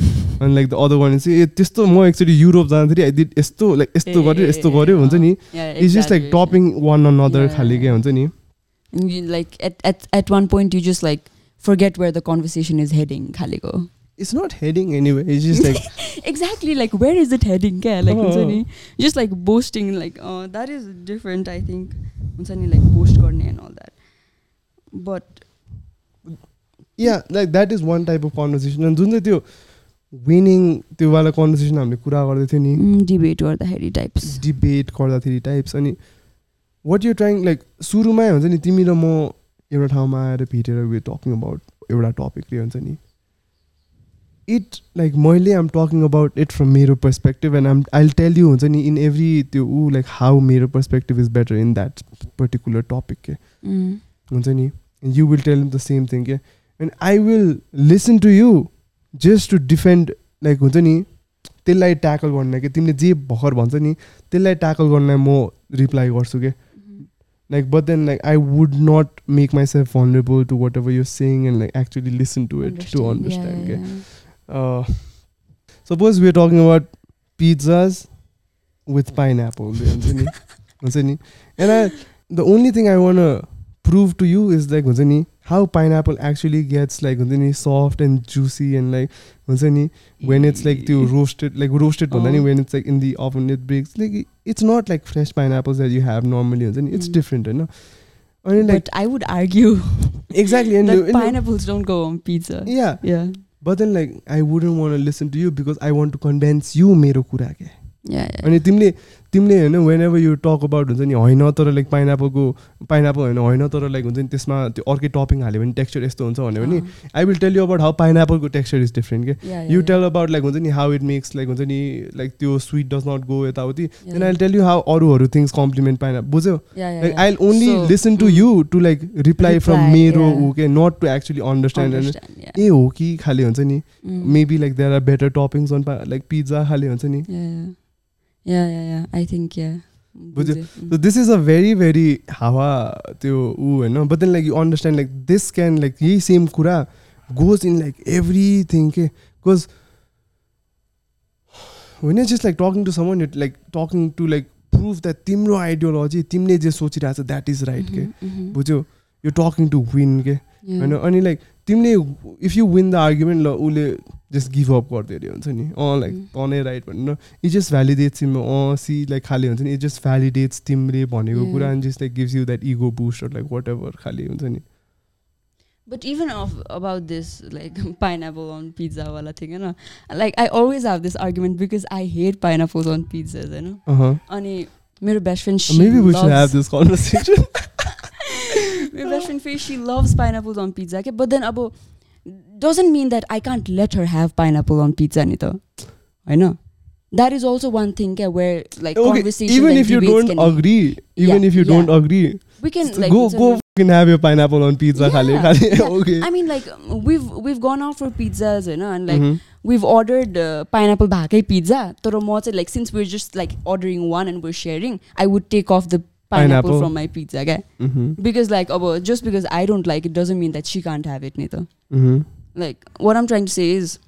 [0.41, 3.73] अनि लाइक द अदर वान चाहिँ ए त्यस्तो म एक्चुली युरोप जाँदाखेरि आई डिड यस्तो
[3.81, 7.77] लाइक यस्तो गऱ्यो यस्तो गऱ्यो हुन्छ नि it's just like topping one another Yeah, खालि
[7.79, 7.93] के yeah.
[7.93, 8.27] हुन्छ नि
[9.33, 11.23] like at, at, at one point you just like
[11.63, 13.71] forget where the conversation is heading खालेको
[14.19, 18.21] it's not heading anyway it's just like exactly like where is it heading क्या like
[18.21, 18.45] हुन्छ Oh.
[18.51, 18.63] नि
[19.05, 21.91] just like boasting like uh, that is different I think
[22.37, 23.93] हुन्छ नि like boast गर्ने and all that
[25.09, 25.40] but
[27.02, 29.42] yeah like that is one type of conversation अनि जुन चाहिँ त्यो
[30.12, 30.64] विनिङ
[30.98, 35.76] त्यो वाला कन्भर्सेसन हामीले कुरा गर्दै थियो नि। Mm, debate गर्दाखेरि types डिबेट गर्दाखेरि टाइप्स
[35.76, 35.94] अनि
[36.84, 39.30] वाट यु ट्राइङ लाइक सुरुमै हुन्छ नि तिमी र म
[39.70, 41.60] एउटा ठाउँमा आएर भेटेर वे टकिङ अबाउट
[41.90, 42.96] एउटा टपिकले हुन्छ नि।
[44.48, 48.48] इट लाइक मैले am talking about it from मेरो perspective and um I tell यु
[48.48, 52.02] हुन्छ नि इन एभ्री त्यो ऊ लाइक हाउ मेरो perspective is better in that
[52.38, 53.92] particular topic के mm.
[54.32, 54.70] हुन्छ नि।
[55.04, 56.36] You will tell the same thing के
[56.80, 58.66] and I will listen to you
[59.14, 61.02] just to defend like हुन्छ नि
[61.66, 65.48] त्यसलाई ट्याकल गर्न के तिमीले जे भर्खर भन्छ नि त्यसलाई ट्याकल गर्न म
[65.80, 66.52] रिप्लाई गर्छु के?
[67.50, 71.58] Like but then like I would not make myself vulnerable to whatever you saying and
[71.58, 74.94] like actually listen to it to understand के
[75.90, 76.88] suppose we are talking about
[77.38, 78.02] pizzas
[78.86, 80.26] with pineapple हुन्छ नि
[80.82, 81.12] हुन्छ नि
[81.58, 81.88] and I
[82.32, 83.18] the only thing I want
[83.89, 87.51] प्रुभ to you is like हुन्छ नि how pine Apple actually gets like हुन्छ नि
[87.59, 89.09] soft end Jussi and like
[89.49, 89.89] हुन्छ नि
[90.31, 92.47] when it's like the roasted like roasted भन्दा नि Oh.
[92.47, 94.17] when it's like in the oven it breaks like
[94.53, 97.15] it's not like fresh pineapples that you have normally हुन्छ नि it's Mm.
[97.19, 99.71] different होइन अनि like but I would argue
[100.43, 103.25] exactly and, that and- pineapples don't go on pizza yeah yeah
[103.69, 106.75] but then like I wouldn't want to listen to you because I want to condense
[106.81, 107.80] you मेरो कुरा के yeah yeah
[108.44, 108.94] अनि तिमीले
[109.32, 112.56] तिमीले होइन when ever you talk about हुन्छ नि होइन तर लाइक पाइनएप्पलको
[112.88, 116.24] पाइनएप्पल होइन होइन तर लाइक हुन्छ नि त्यसमा त्यो अर्कै टपिङ हाल्यो भने टेक्स्चर यस्तो
[116.24, 116.80] हुन्छ भन्यो भने
[117.14, 120.44] I will tell you about how पाइनएप्पलको texture is different के यु टेल अबाउट लाइक
[120.44, 121.78] हुन्छ नि हाउ इट मेक्स लाइक हुन्छ नि
[122.16, 126.00] लाइक त्यो स्विट डज नट गो यताउति then I tell you how अरूहरू थिङ्स कम्प्लिमेन्ट
[126.00, 126.60] पाइन बुझ्यो?
[126.78, 127.14] Like.
[127.18, 130.30] I only listen to you to like reply from मेरो.
[130.30, 132.16] ऊ के नट टु एक्चुली अन्डरस्ट्यान्ड.
[132.58, 133.16] ए हो कि?
[133.16, 133.82] खालि हुन्छ नि.
[134.06, 137.22] Maybe like there are better toppings on like pizza खालि हुन्छ नि।
[138.46, 139.70] या या या आई थिङ्क या
[140.34, 142.70] बुझ्यो दिस इज़ अ भेरी भेरी हावा
[143.22, 146.80] त्यो ऊ होइन but then like you understand like this can like यही सेम कुरा
[147.30, 149.66] गोज इन लाइक एभ्रिथिङ के बिकज
[152.02, 156.22] होइन just like talking to someone it like talking to like prove that तिम्रो आइडियोलोजी
[156.30, 158.06] तिमीले जे सोचिरहेको छ द्याट इज़ राइट के
[158.52, 158.84] बुझ्यो
[159.24, 161.92] यो टकिङ टु विन के होइन अनि लाइक तिमीले
[162.46, 163.96] if you win the argument ल उसले
[164.32, 168.18] जस्ट गिभ अप गर् हुन्छ नि। अँ लाइक तने राइट भन्नु न इज जस्ट भ्यालिडेट्स
[168.20, 172.02] तिम्रो अँ सी लाइक खाली हुन्छ नि इज जस्ट भ्यालिडेट्स तिम्रे भनेको कुरा अनि just
[172.02, 174.60] like gives you that ego booster like whatever खाली हुन्छ नि।
[175.88, 179.74] But even of about this like pineapple Bhoj on पिज्जावाला ठिकै होइन
[180.16, 183.78] like I always have this argument because I hate पाएन फोज अन पिज्जाज होइन
[188.92, 190.98] my best friend Faye, she loves pineapples on pizza.
[190.98, 191.10] Okay?
[191.10, 191.72] But then Abo
[192.58, 195.60] doesn't mean that I can't let her have pineapple on pizza, Nito,
[196.26, 196.58] I know.
[197.14, 199.54] That is also one thing okay, where like okay, conversation.
[199.54, 201.72] Even if you don't agree, even yeah, if you yeah.
[201.74, 205.10] don't agree, we can like, go go can have your pineapple on pizza.
[205.12, 205.52] Yeah.
[205.52, 205.82] Yeah.
[206.00, 206.22] okay.
[206.22, 209.36] I mean, like we've we've gone out for pizzas, you know, and like mm-hmm.
[209.62, 211.94] we've ordered uh, pineapple bhake pizza.
[212.02, 212.20] Toro
[212.52, 216.02] like since we're just like ordering one and we're sharing, I would take off the
[216.32, 217.58] pineapple from my pizza क्या
[218.20, 221.24] because like अब just because I don't like it doesn't mean that she can't have
[221.24, 221.66] it नि त
[222.56, 223.98] like what am trying to say is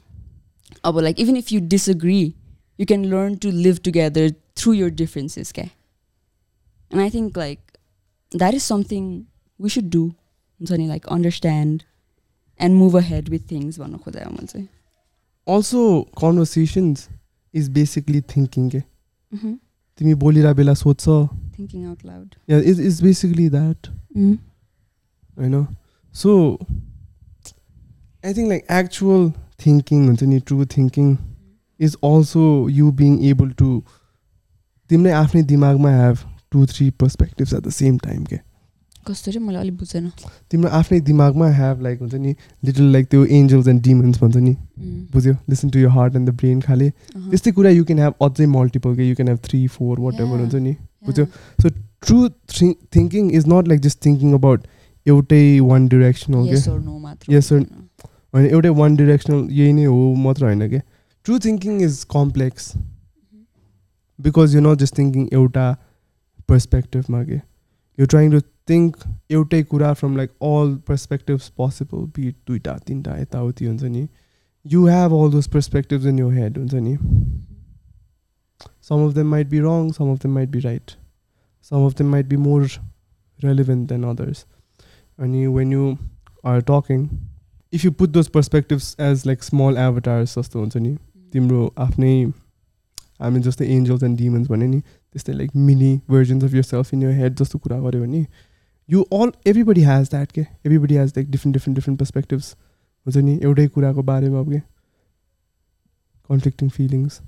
[0.84, 2.20] अब like even if you disagree
[2.78, 7.58] you can learn to live together through your differences क्या and I think like
[8.32, 9.10] that is something
[9.60, 11.82] we should do हुन्छ नि like understand
[12.60, 14.68] and move ahead with things भन्नु खोजेँ मैले चाहिँ
[15.46, 15.80] also
[16.18, 17.08] conversations
[17.54, 18.80] is basically thinking के
[20.00, 21.08] तिमी बोलिरहेको बेला सोध्छ
[21.54, 22.36] thinking out loud.
[22.48, 23.94] Yeah it is basically that.
[24.16, 24.34] Mm.
[25.36, 25.66] होइन
[26.14, 26.32] so
[28.24, 29.30] I think like actual
[29.66, 31.16] thinking हुन्छ नि true thinking
[31.80, 33.70] is also you being able to
[34.90, 38.38] तिमीले आफ्नै दिमागमा have two three perspectives at the same time के
[39.08, 40.10] कस्तो चाहिँ मलाई अलिक बुझेन
[40.50, 44.56] तिम्रो आफ्नै दिमागमा हेभ लाइक हुन्छ नि लिटल लाइक त्यो एन्जल्स एन्ड डिमन्स भन्छ नि
[45.12, 46.90] बुझ्यो listen to your heart and the brain खाले.
[46.90, 50.54] त्यस्तै कुरा यु क्यान हेभ अझै मल्टिपल के you can have three four whatever हुन्छ
[50.54, 51.26] नि बुझ्यो?
[52.06, 52.28] True
[52.96, 54.66] thinking is not like just thinking about
[55.06, 59.46] एउटै वान डिरेक्सनल के Yes or no मात्र Yes or- हुँदैन। होइन एउटै वान डिरेक्सनल
[59.52, 60.80] यही नै हो मात्र होइन क्या
[61.26, 62.72] true thinking is complex
[64.18, 65.66] because you not just thinking एउटा
[66.48, 67.40] पर्सपेक्टिभमा के
[67.98, 68.40] यु ट्राइङ टु
[68.70, 68.96] थिङ्क
[69.38, 74.06] एउटै कुरा from like all perspectives possible bit दुइटा तिनवटा यताउति हुन्छ नि।
[74.66, 76.96] You have all those perspectives in your head हुन्छ नि?
[78.83, 80.91] Some of them might be रङ सम of them might be right
[81.71, 82.67] some of them might be more
[83.39, 84.45] relevant than others
[85.19, 85.95] अनि when you
[86.45, 87.07] are talking
[87.73, 90.95] if you put those perspectives as like small एभटार्स जस्तो हुन्छ नि
[91.33, 92.13] तिम्रो आफ्नै
[93.19, 97.03] हामी जस्तै angels and demons भने नि त्यस्तै like mini versions of your self in
[97.03, 98.25] your head जस्तो कुरा गऱ्यो भने
[98.89, 102.55] यु अल एभ्रीबडी हेज द्याट के everybody hedge like different different different perspectives
[103.05, 104.59] हुन्छ नि एउटै कुराको बारेमा अब के
[106.29, 107.21] conflicting feelings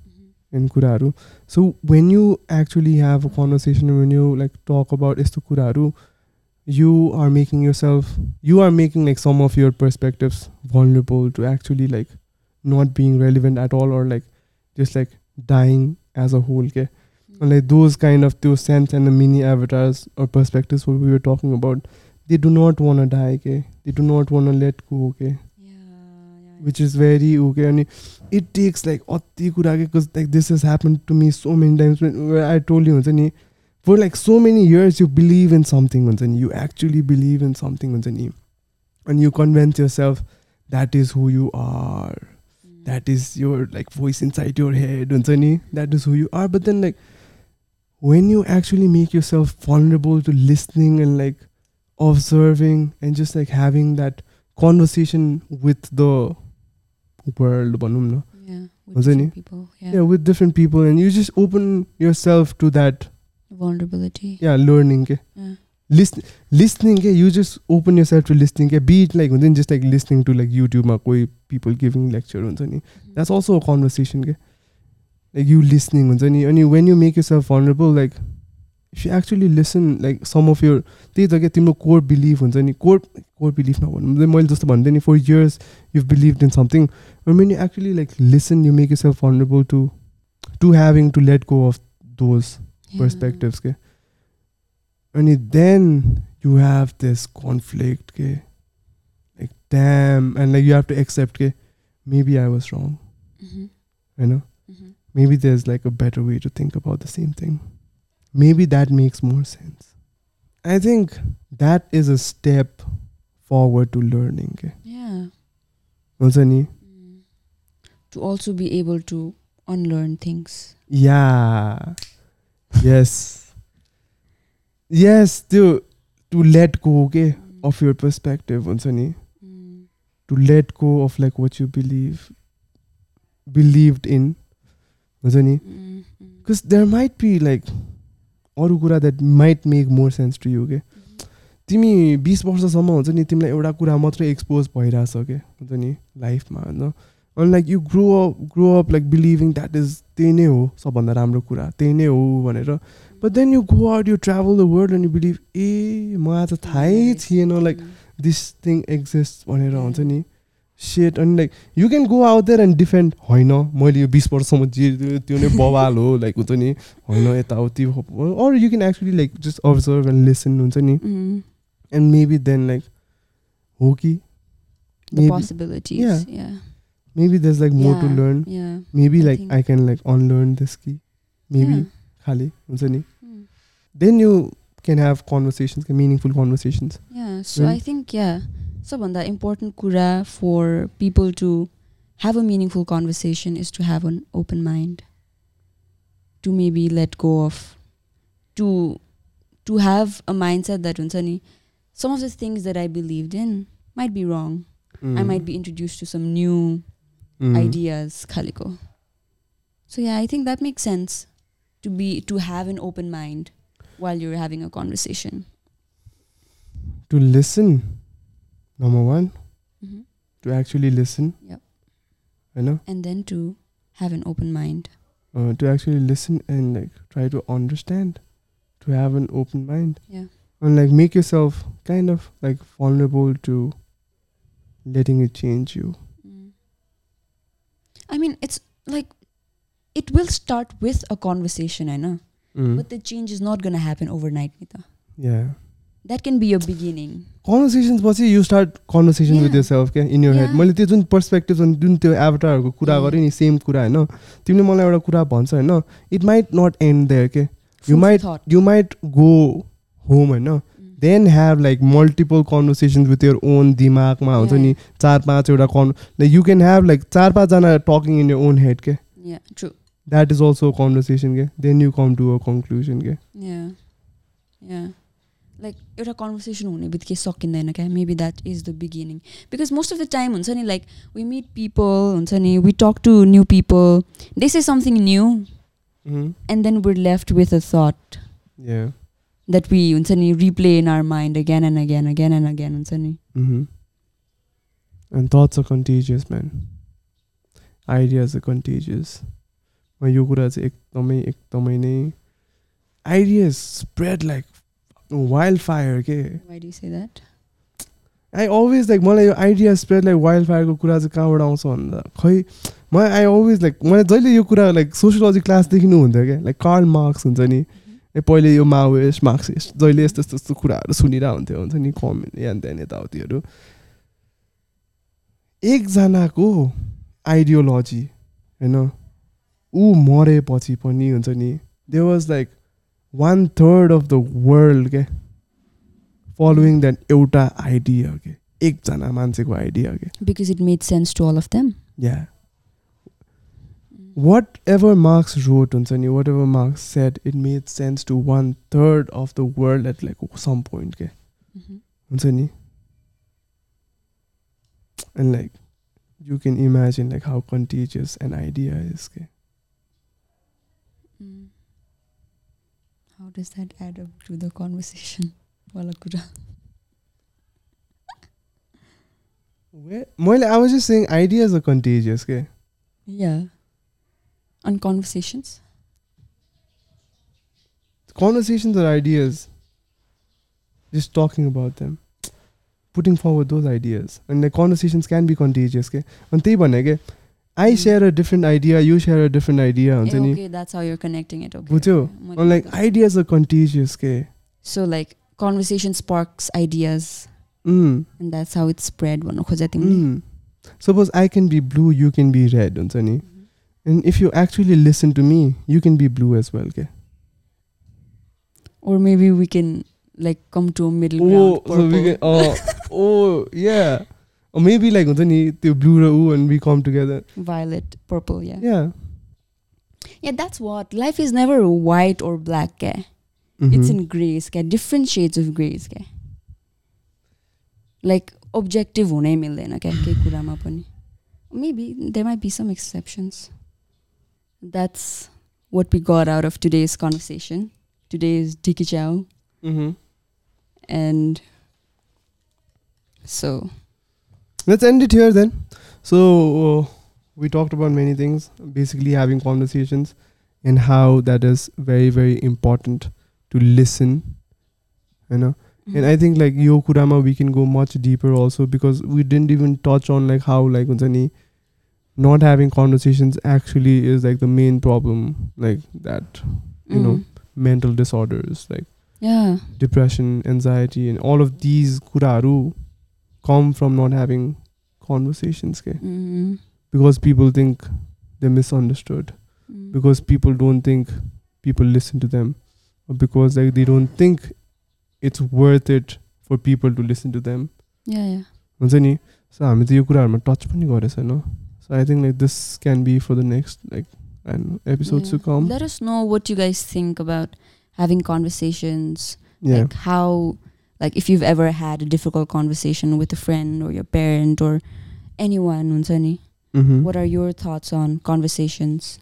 [0.53, 1.15] in Kuraru.
[1.47, 5.95] So when you actually have a conversation, when you like talk about Istu Kuraru,
[6.65, 11.87] you are making yourself, you are making like some of your perspectives vulnerable to actually
[11.87, 12.09] like
[12.65, 14.25] not being relevant at all or like
[14.77, 15.11] just like
[15.45, 16.67] dying as a whole.
[16.67, 16.89] Okay?
[17.31, 17.43] Hmm.
[17.43, 21.11] And like those kind of those sense and the mini avatars or perspectives what we
[21.11, 21.87] were talking about,
[22.27, 23.35] they do not want to die.
[23.35, 23.65] Okay?
[23.85, 25.15] They do not want to let go.
[25.15, 25.39] Okay?
[26.61, 27.87] which is very okay and
[28.31, 32.01] it takes like ati kura because like this has happened to me so many times
[32.01, 33.33] when, where I told you and
[33.83, 37.95] for like so many years you believe in something and you actually believe in something
[39.07, 40.23] and you convince yourself
[40.69, 42.17] that is who you are
[42.85, 46.81] that is your like voice inside your head that is who you are but then
[46.81, 46.97] like
[48.01, 51.37] when you actually make yourself vulnerable to listening and like
[51.99, 54.23] observing and just like having that
[54.59, 56.35] conversation with the
[57.40, 59.26] world भनौँ न Yeah, with हुन्छ नि?
[59.26, 59.60] different people.
[59.82, 59.94] Yeah.
[59.96, 61.68] yeah with different people and you just open
[62.06, 63.10] yourself to that
[63.60, 64.38] Vulnerability.
[64.44, 65.56] yeah learning के Yeah.
[66.00, 66.24] listen
[66.62, 69.72] listening के you just open yourself to listening के be it like हुन्छ नि just
[69.76, 72.82] like listening to like YouTube मा कोही people giving lecture हुन्छ नि
[73.18, 74.36] that's also a conversation के
[75.36, 78.16] like you listening हुन्छ नि अनि when you make yourself vulnerable like
[78.96, 80.80] if you actually listen like some of your
[81.16, 82.98] त्यही त क्या तिम्रो कोर बिलिभ हुन्छ नि कोर
[83.40, 85.60] कोर बिलिभ नभनौँ मैले जस्तो भन्दै नि for years
[85.96, 86.88] you believe in something
[87.40, 89.80] when you actually like listen you make yourself vulnerable to
[90.64, 91.80] to having to let go of
[92.24, 92.52] those
[92.92, 93.02] Yeah.
[93.02, 93.70] perspectives के
[95.16, 95.86] अनि then
[96.46, 101.52] you have this conflict के like damn and like you have to accept के
[102.14, 102.92] maybe I was wrong
[103.44, 103.70] Mhm,
[104.18, 104.94] you know mhm.
[105.20, 107.60] maybe there's like a better way to think about the same thing
[108.37, 109.95] maybe that makes more sense.
[110.65, 111.17] I think
[111.53, 112.83] that is a step
[113.45, 114.73] forward to learning.
[114.83, 115.27] Yeah.
[116.21, 117.21] Mm.
[118.11, 119.35] To also be able to
[119.69, 120.75] unlearn things.
[120.89, 121.95] Yeah.
[122.83, 123.55] Yes.
[124.89, 125.85] yes, to
[126.31, 127.61] to let go okay, mm.
[127.63, 129.15] of your perspective, Unsani.
[129.45, 129.87] Mm.
[130.29, 132.33] To let go of like what you believe
[133.51, 134.37] believed in.
[135.25, 135.61] Unsani.
[136.39, 136.69] Because mm-hmm.
[136.69, 137.65] there might be like
[138.59, 140.79] अरू कुरा that might make more sense to you के
[141.69, 146.61] तिमी बिस वर्षसम्म हुन्छ नि तिमीलाई एउटा कुरा मात्रै एक्सपोज भइरहेछ क्या हुन्छ नि लाइफमा
[146.61, 146.93] होइन?
[147.37, 151.13] अनि like you grow up grow up like believing that is त्यही नै हो सबभन्दा
[151.13, 152.71] राम्रो कुरा त्यही नै हो भनेर।
[153.23, 156.59] But then you go out you travel the world and you believe a मलाई त
[156.65, 157.79] थाहै थिएन लाइक.
[158.21, 160.23] दिस थिङ एक्जिस्ट भनेर हुन्छ नि।
[160.82, 164.66] सेट अनि like you can go out there and defend होइन मैले यो बिस वर्षसम्म
[164.78, 166.70] जे त्यो- त्यो नै बवाल हो लाइक हुन्छ नि
[167.10, 171.42] होइन यताउति or you can actually like just observe end listen हुन्छ नि Mm.
[171.92, 172.84] End maybe then like
[173.80, 174.14] हो कि
[175.12, 176.02] The Maybe- possibilities.
[176.02, 176.20] yeah.
[176.36, 176.52] Yeah.
[177.16, 178.76] Maybe there's like more to Yeah, learn Yeah.
[178.96, 180.92] maybe I like think- I can like unlearn this कि
[181.50, 181.84] maybe Yeah.
[182.26, 183.42] खाली हुन्छ नि Mm.
[183.96, 184.32] then you
[184.88, 187.42] can have conversations meaningful conversations Yeah.
[187.44, 187.66] So
[188.86, 188.86] Really?
[188.86, 189.16] I think yeah.
[189.16, 191.70] सबभन्दा important कुरा for people to
[192.18, 195.04] have a meaningful conversation is to have an open mind.
[196.44, 197.78] To maybe let go of
[198.56, 199.00] to
[199.66, 201.42] to have a mindset that हुन्छ नि
[201.94, 204.66] some of the things that I believed in might be wrong.
[205.04, 206.84] I might be introduced to some new
[207.42, 207.58] Mm.
[207.58, 208.78] ideas kaliko
[209.88, 211.26] so yeah i think that makes sense
[211.82, 213.50] to be to have an open mind
[213.98, 215.46] while you're having a conversation
[217.10, 217.95] to listen
[218.79, 219.31] number one
[219.83, 220.05] Mhm.
[220.43, 221.61] to actually listen Yep.
[222.57, 223.57] I know and then to
[224.03, 224.89] have an open mind
[225.35, 228.21] uh, to actually listen and like try to understand
[228.81, 230.27] to have an open mind yeah
[230.61, 233.73] and like make yourself kind of like vulnerable to
[234.85, 235.95] letting it change you
[236.27, 236.53] Mm.
[238.09, 239.07] i mean it's like
[239.95, 242.19] it will start with a conversation i know
[242.55, 242.77] Mm.
[242.77, 244.79] but the change is not going to happen overnight Nita.
[245.17, 245.49] yeah
[246.09, 247.11] that can be a beginning.
[247.49, 249.55] Conversations पछि you start conversation with.
[249.63, 250.51] Yourself क्या in your head.
[250.51, 253.01] मैले त्यो जुन perspective जुन जुन त्यो एभटारहरूको कुरा.
[253.01, 254.07] गरेँ नि same कुरा होइन?
[254.47, 255.83] तिमीले मलाई एउटा कुरा भन्छ होइन?
[256.13, 257.57] It might not end there के
[257.89, 258.53] might- thought.
[258.53, 259.67] You might go
[260.11, 260.61] home होइन.
[261.01, 264.75] Then have like multiple conversations with your own दिमागमा हुन्छ नि?
[265.01, 265.89] चार पाँचवटा कन्
[266.21, 268.93] like you can have like चार पाँचजना talking in your own head के
[270.09, 273.13] द्याट इज अल्सो कन्भर्सेसन के then you come to a conclusion के
[275.56, 275.64] Yeah.
[275.64, 275.66] Yeah.
[275.66, 279.18] Like एउटा कन्भर्सेसन हुने बित्तिकै सकिँदैन क्या maybe that is the beginning
[279.52, 280.84] because most of the time हुन्छ नि लाइक
[281.16, 284.02] वी मिट पिपल हुन्छ नि we talk to new people
[284.40, 285.28] they say something new
[286.52, 288.18] and then we're left with a that
[288.60, 288.86] या
[289.48, 292.94] द्याट वी हुन्छ नि replay in our mind again and again again and again हुन्छ
[292.94, 293.62] नि Mm-hmm.
[295.12, 296.68] And thoughts are contagious, man.
[297.88, 299.22] Ideas are contagious.
[300.02, 302.12] म यो कुरा चाहिँ एकदमै एकदमै नै
[303.06, 304.46] ideas spread like
[305.11, 306.23] wild fire के
[308.33, 312.03] आई अलवेज लाइक मलाई यो आइडिया स्प्रेड लाइक वाइल्ड फायरको कुरा चाहिँ कहाँबाट आउँछ भन्दा
[312.23, 312.43] खै
[312.95, 316.85] म आई अलवेज लाइक मलाई जहिले यो कुरा लाइक सोसियोलोजी क्लासदेखि हुन्थ्यो क्या लाइक कार्ल
[316.85, 317.65] मार्क्स हुन्छ नि
[318.17, 322.39] ए पहिले यो माओवेस्ट मार्क्सिस्ट जहिले यस्तो यस्तो यस्तो कुराहरू सुनिरहेको हुन्थ्यो हुन्छ नि कमेन्ट
[322.39, 323.43] यान त्यहाँ यताउतिहरू
[325.63, 326.49] एकजनाको
[327.27, 328.03] आइडियोलोजी
[328.61, 328.77] होइन
[329.75, 331.59] ऊ मरेपछि पनि हुन्छ नि
[331.91, 332.49] they was like
[333.16, 335.06] one third of the world क्या
[336.40, 341.38] फलोइङ द्याट एउटा आइडिया के एकजना मान्छेको आइडिया के because it made sense to all
[341.38, 342.26] of them या
[344.18, 348.54] वाट एभर मार्क्स रोड हुन्छ नि वाट ever marks set it made sense to one
[348.76, 352.50] third of the world at like some point के हुन्छ नि
[355.20, 355.52] end like
[356.22, 359.26] you can imagine like how कन्टिजियस an idea is के
[363.19, 365.33] How does that add up to the conversation?
[365.75, 366.23] Walakura.
[370.19, 372.47] Well, I was just saying ideas are contagious, okay?
[373.05, 373.45] Yeah.
[374.65, 375.61] On conversations?
[378.15, 379.49] Conversations are ideas.
[380.93, 381.99] Just talking about them.
[382.95, 384.21] Putting forward those ideas.
[384.29, 386.05] And the conversations can be contagious, okay?
[386.31, 386.57] And they
[387.56, 387.80] भने के आई Mm.
[387.84, 390.82] Share a different idea you share a different idea हुन्छ Eh, नि okay, that's how
[390.88, 391.56] you're connecting it.
[391.56, 391.74] Okay.
[391.74, 392.28] बुझ्यो okay.
[392.28, 394.14] मैले अनि like बुझेँ। Ideas are कन्टिजियस के
[394.66, 395.16] So like
[395.46, 397.10] conversation sparks ideas
[397.66, 400.20] Mm, and that's how it's spread भन्नु खोजे तिमीले
[400.86, 403.92] suppose I can be blue you can be red हुन्छ नि Mhm.
[403.92, 406.88] And if you actually listen to me you can be blue as well के
[408.84, 409.68] Or maybe we can
[410.28, 411.68] like come to a middle Oh, ground.
[411.68, 412.06] so we purple.
[412.06, 412.56] can, oh,
[412.92, 414.00] oh, yeah.
[414.56, 417.24] Or maybe like हुन्छ नि त्यो blue र ऊ and we come together.
[417.38, 418.60] Violet, purple, yeah.
[418.62, 418.92] Yeah.
[420.22, 420.94] Yeah, that's what.
[420.94, 421.60] Life is never
[421.90, 423.06] white or black, ke.
[423.62, 423.90] It's Mhm.
[423.90, 424.64] in grays, ke.
[424.70, 426.06] Different shades of grays, ke.
[428.04, 430.84] Like, objective हुनै मिल्दैन क्या केही कुरामा पनि
[431.54, 433.50] Maybe there might be some exceptions.
[434.74, 435.30] That's
[435.70, 437.72] what we got out of today's conversation.
[438.10, 439.26] Today's Diki Chow.
[439.64, 439.96] Mhm.
[440.90, 441.42] And
[443.26, 443.70] so,
[444.67, 445.53] let's end it here then.
[446.03, 446.87] So uh,
[447.35, 450.15] we talked about many things, basically having conversations
[450.65, 453.11] and how that is very very important
[453.51, 454.37] to listen.
[455.31, 455.55] You know,
[455.89, 455.97] mm-hmm.
[455.97, 459.79] and I think like Yokurama, we can go much deeper also because we didn't even
[459.79, 461.31] touch on like how like Unzani
[462.17, 466.41] not having conversations actually is like the main problem like that
[466.87, 467.03] you mm.
[467.03, 467.21] know
[467.55, 468.85] mental disorders like
[469.21, 472.73] yeah depression anxiety and all of these kuraru
[473.46, 474.56] come from not having
[475.08, 475.98] conversations okay?
[476.00, 476.58] Mm.
[476.94, 477.86] because people think
[478.40, 479.32] they're misunderstood
[479.70, 479.92] Mm.
[479.92, 481.12] because people don't think
[481.68, 482.48] people listen to them
[483.10, 484.42] or because like they don't think
[485.30, 486.18] it's worth it
[486.48, 487.70] for people to listen to them
[488.06, 488.42] Yeah, yeah.
[488.82, 489.18] हुन्छ नि
[489.58, 491.30] सो हामी त यो कुराहरूमा touch पनि गरेको छैन
[491.86, 494.06] सो I think like this can be for the next like
[494.56, 495.46] and episodes to Yeah.
[495.48, 497.56] Come Let us know what you guys think about
[498.02, 499.28] having conversations.
[499.70, 500.58] या Like how,
[501.01, 504.81] like if you've ever had a difficult conversation with a friend or your parent or
[505.39, 507.03] anyone mm -hmm.
[507.03, 509.19] what are your thoughts on conversations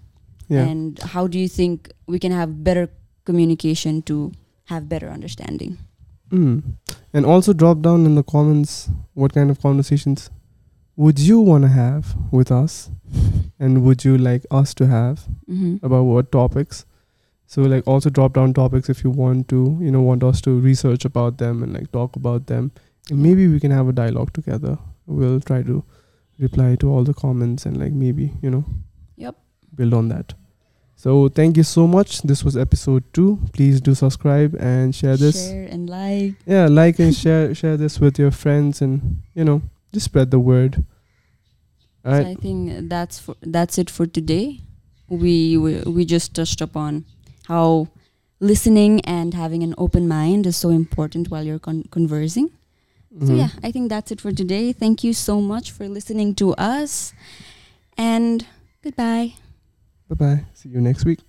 [0.49, 0.69] yeah.
[0.69, 2.89] and how do you think we can have better
[3.25, 4.33] communication to
[4.65, 5.79] have better understanding
[6.31, 6.63] mm.
[7.13, 10.31] and also drop down in the comments what kind of conversations
[10.97, 12.91] would you want to have with us
[13.59, 15.17] and would you like us to have
[15.49, 15.79] mm -hmm.
[15.83, 16.87] about what topics
[17.55, 20.59] so like also drop down topics if you want to, you know, want us to
[20.59, 22.73] research about them and like talk about them.
[23.11, 24.77] And maybe we can have a dialogue together.
[25.07, 25.85] We'll try to
[26.41, 28.65] reply to all the comments and like maybe, you know,
[29.17, 29.37] Yep.
[29.77, 30.35] build on that.
[30.97, 32.23] So thank you so much.
[32.23, 33.39] This was episode two.
[33.53, 35.49] Please do subscribe and share this.
[35.49, 36.35] Share and like.
[36.47, 40.41] Yeah, like and share share this with your friends and you know, just spread the
[40.41, 40.85] word.
[42.05, 42.27] All So right.
[42.27, 44.63] I think that's for that's it for today.
[45.09, 47.05] We, we we just touched upon
[47.47, 47.89] how
[48.41, 52.51] listening and having an open mind is so important while you're con- conversing.
[53.21, 53.39] So Mhm.
[53.39, 54.73] yeah, I think that's it for today.
[54.73, 57.13] Thank you so much for listening to us,
[57.97, 58.45] and
[58.83, 59.35] goodbye.
[60.09, 60.45] Bye bye.
[60.55, 61.21] See you next week.